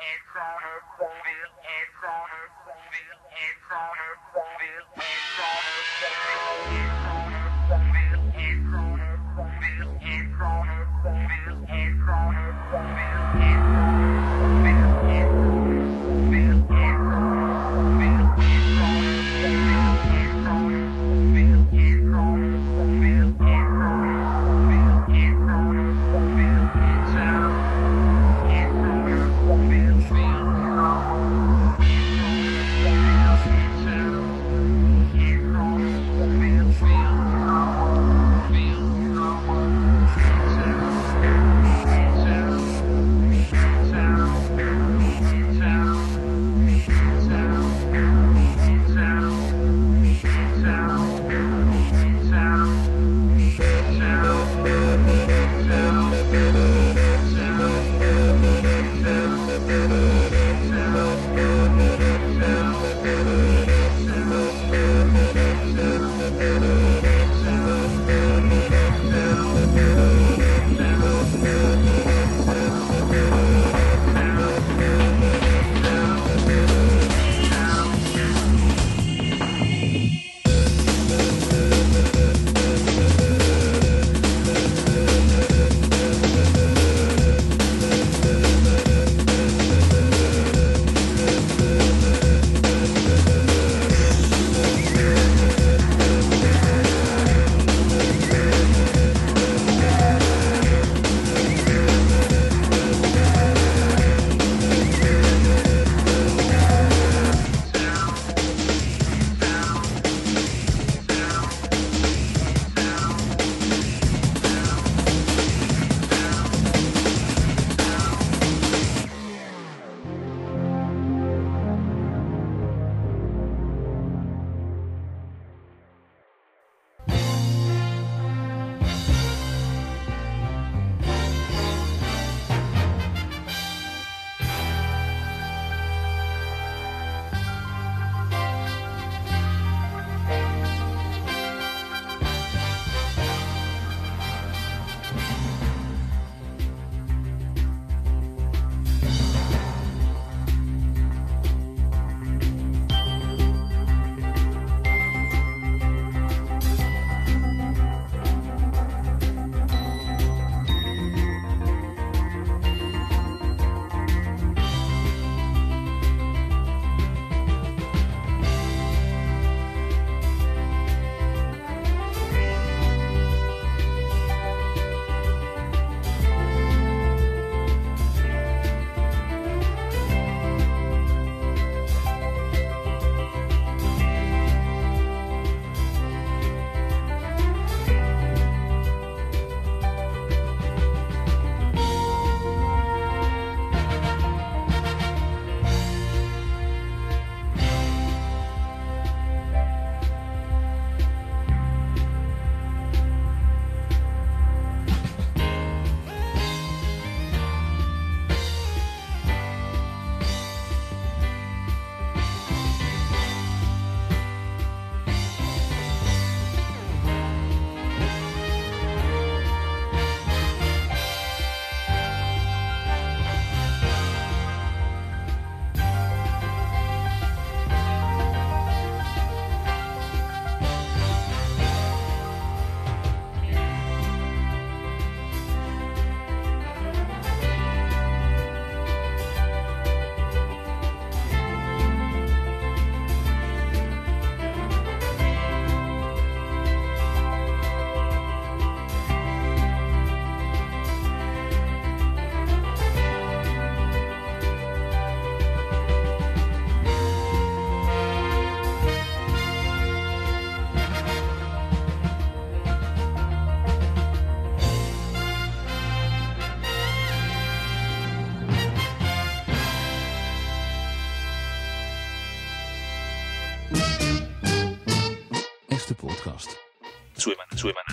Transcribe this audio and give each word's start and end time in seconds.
It's 0.00 0.32
on 0.32 0.62
her, 0.62 0.80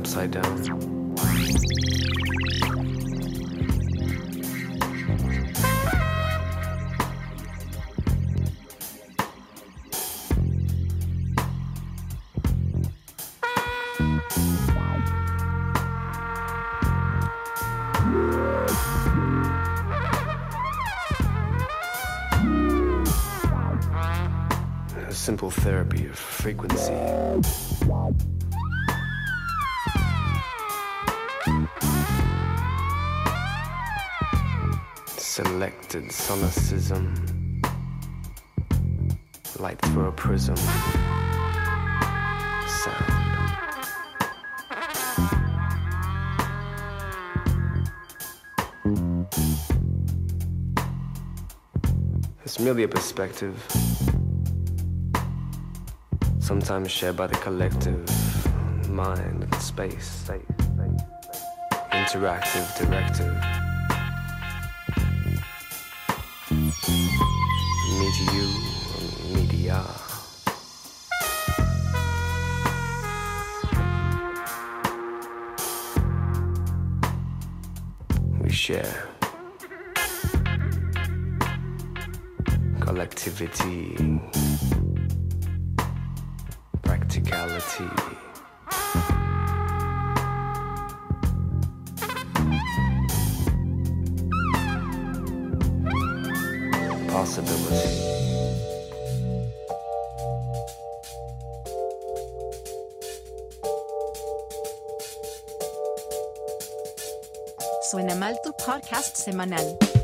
upside 0.00 0.30
down. 0.30 0.79
Selected 35.30 36.06
sonicism. 36.06 37.06
Light 39.60 39.80
through 39.80 40.08
a 40.08 40.10
prism. 40.10 40.56
Sound. 40.56 40.80
It's 52.44 52.58
merely 52.58 52.82
a 52.82 52.88
perspective, 52.88 53.54
sometimes 56.40 56.90
shared 56.90 57.16
by 57.16 57.28
the 57.28 57.36
collective 57.36 58.04
mind 58.88 59.44
and 59.44 59.54
space. 59.62 60.28
Interactive, 61.92 62.76
directive. 62.80 63.49
We 78.40 78.50
share. 78.50 79.08
collectivity, 82.80 83.96
practicality. 86.82 88.19
Podcast 108.80 109.16
semanal. 109.16 109.99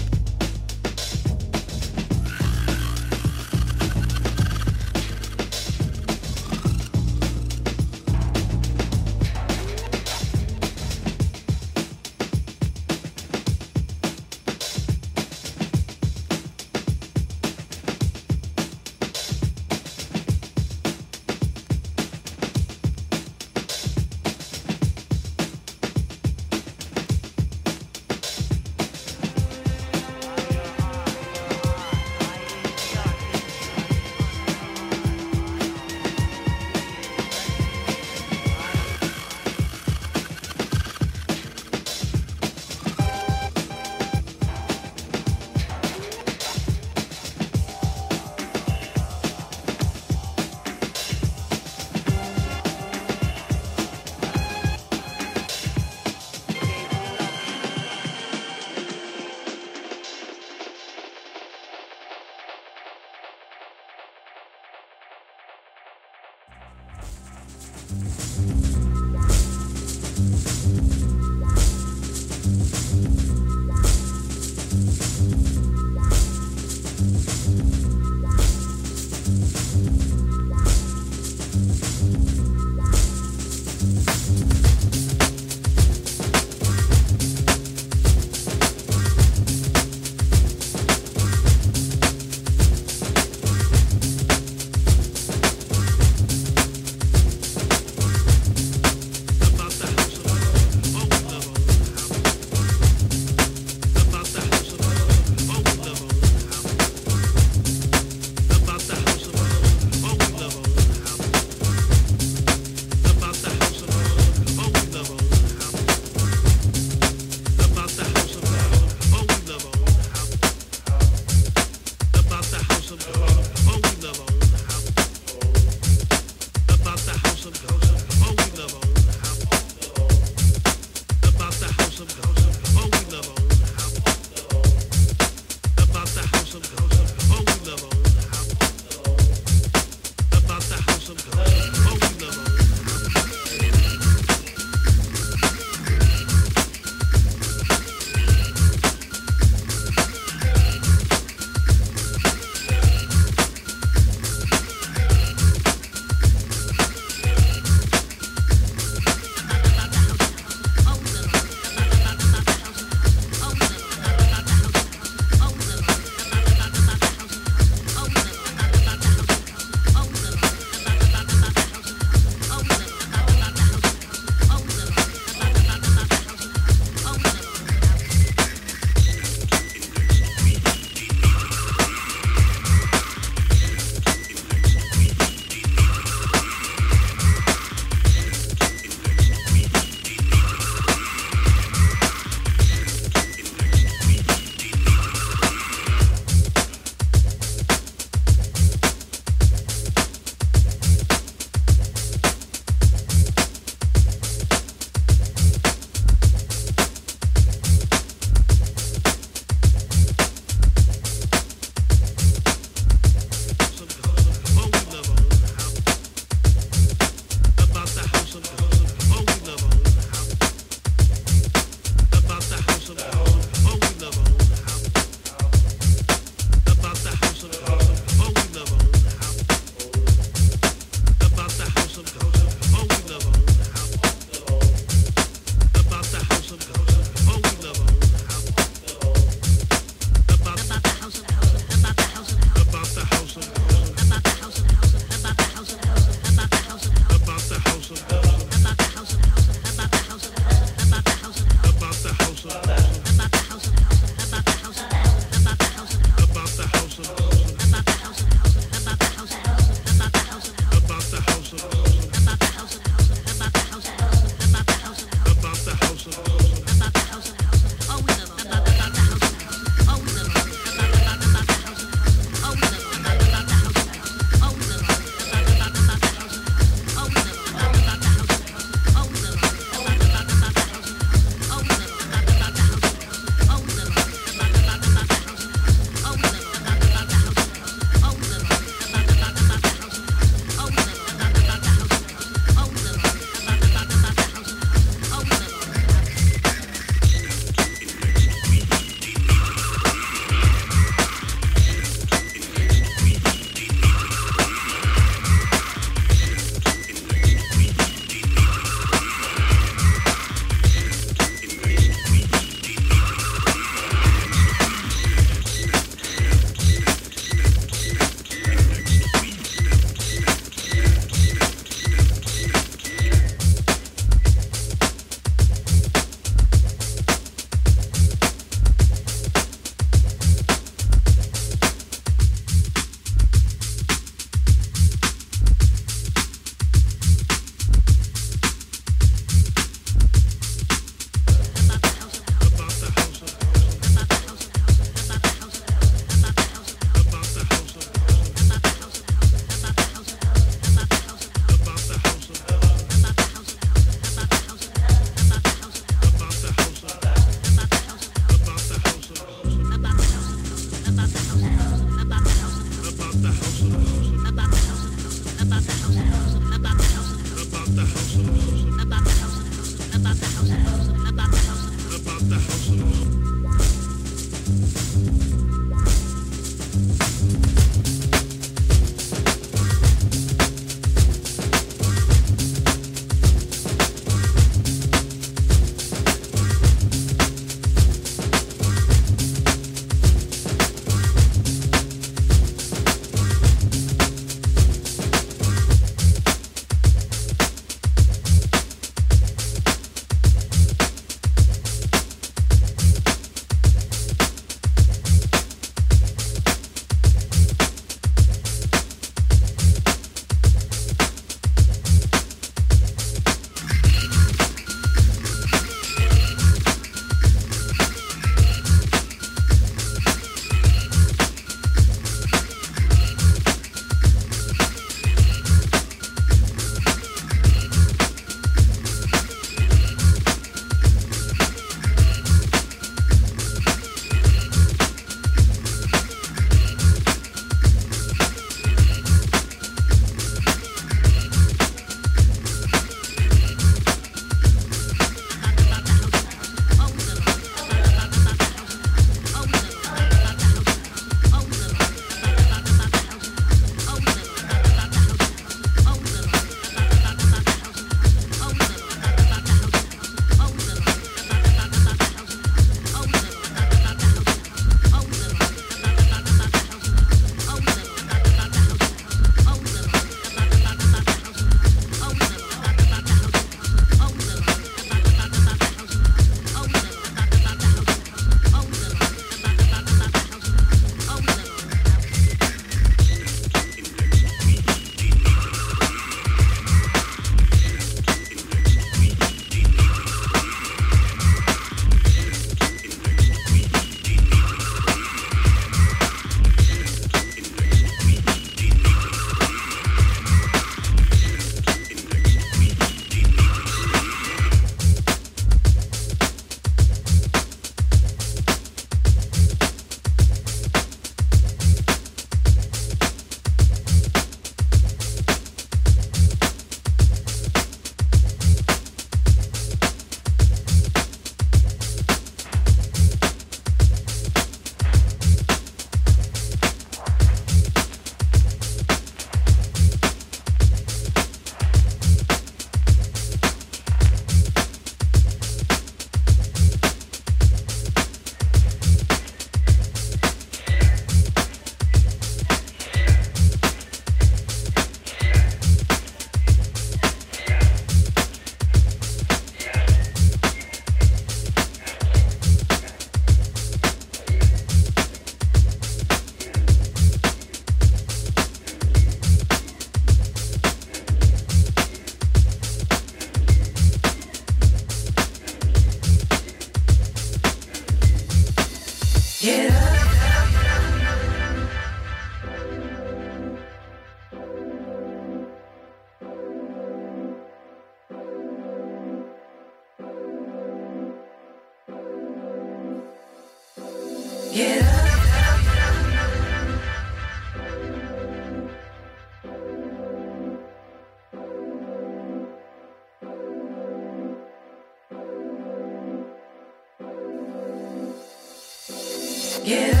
Get 599.64 599.94
up. 599.94 600.00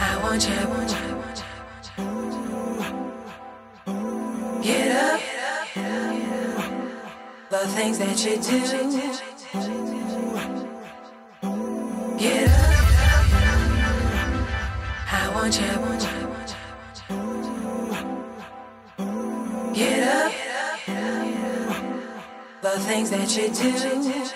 I 0.00 0.18
want 0.24 0.42
you. 0.42 0.56
Get 4.60 4.90
up. 4.90 5.20
The 7.48 7.58
things 7.68 7.98
that 8.00 8.24
you 8.24 8.36
do. 8.42 8.58
Get 12.18 12.50
up. 12.50 12.74
I 15.12 15.30
want 15.32 15.60
you. 15.60 15.66
Get 19.74 20.02
up. 20.02 20.32
The 22.62 22.80
things 22.80 23.10
that 23.10 23.36
you 23.36 23.48
do. 23.50 24.35